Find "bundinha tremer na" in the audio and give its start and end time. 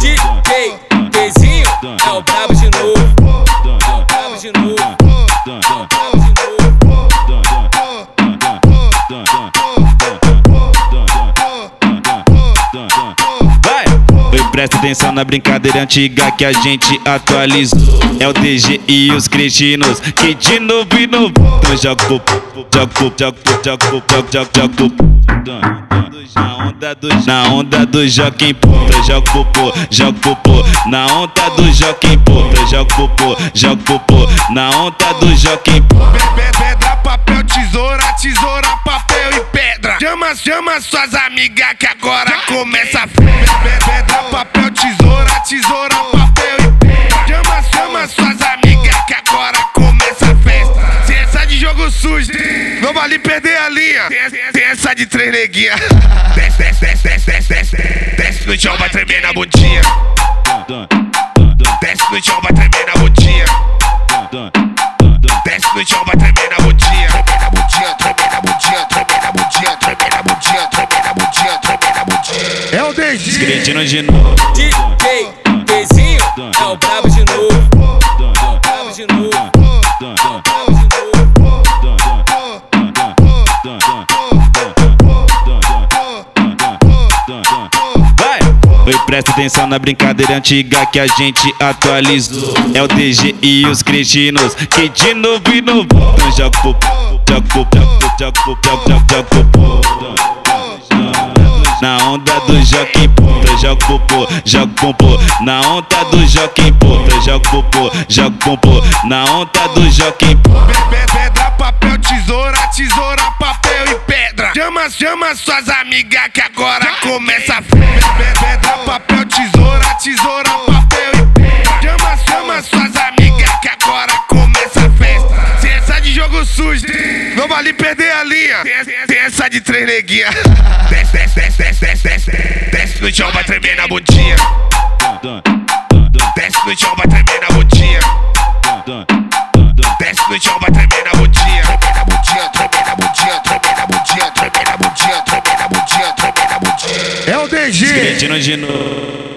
141.12-142.04, 142.04-142.96, 142.96-143.86, 143.86-144.76, 144.76-145.68, 145.68-146.58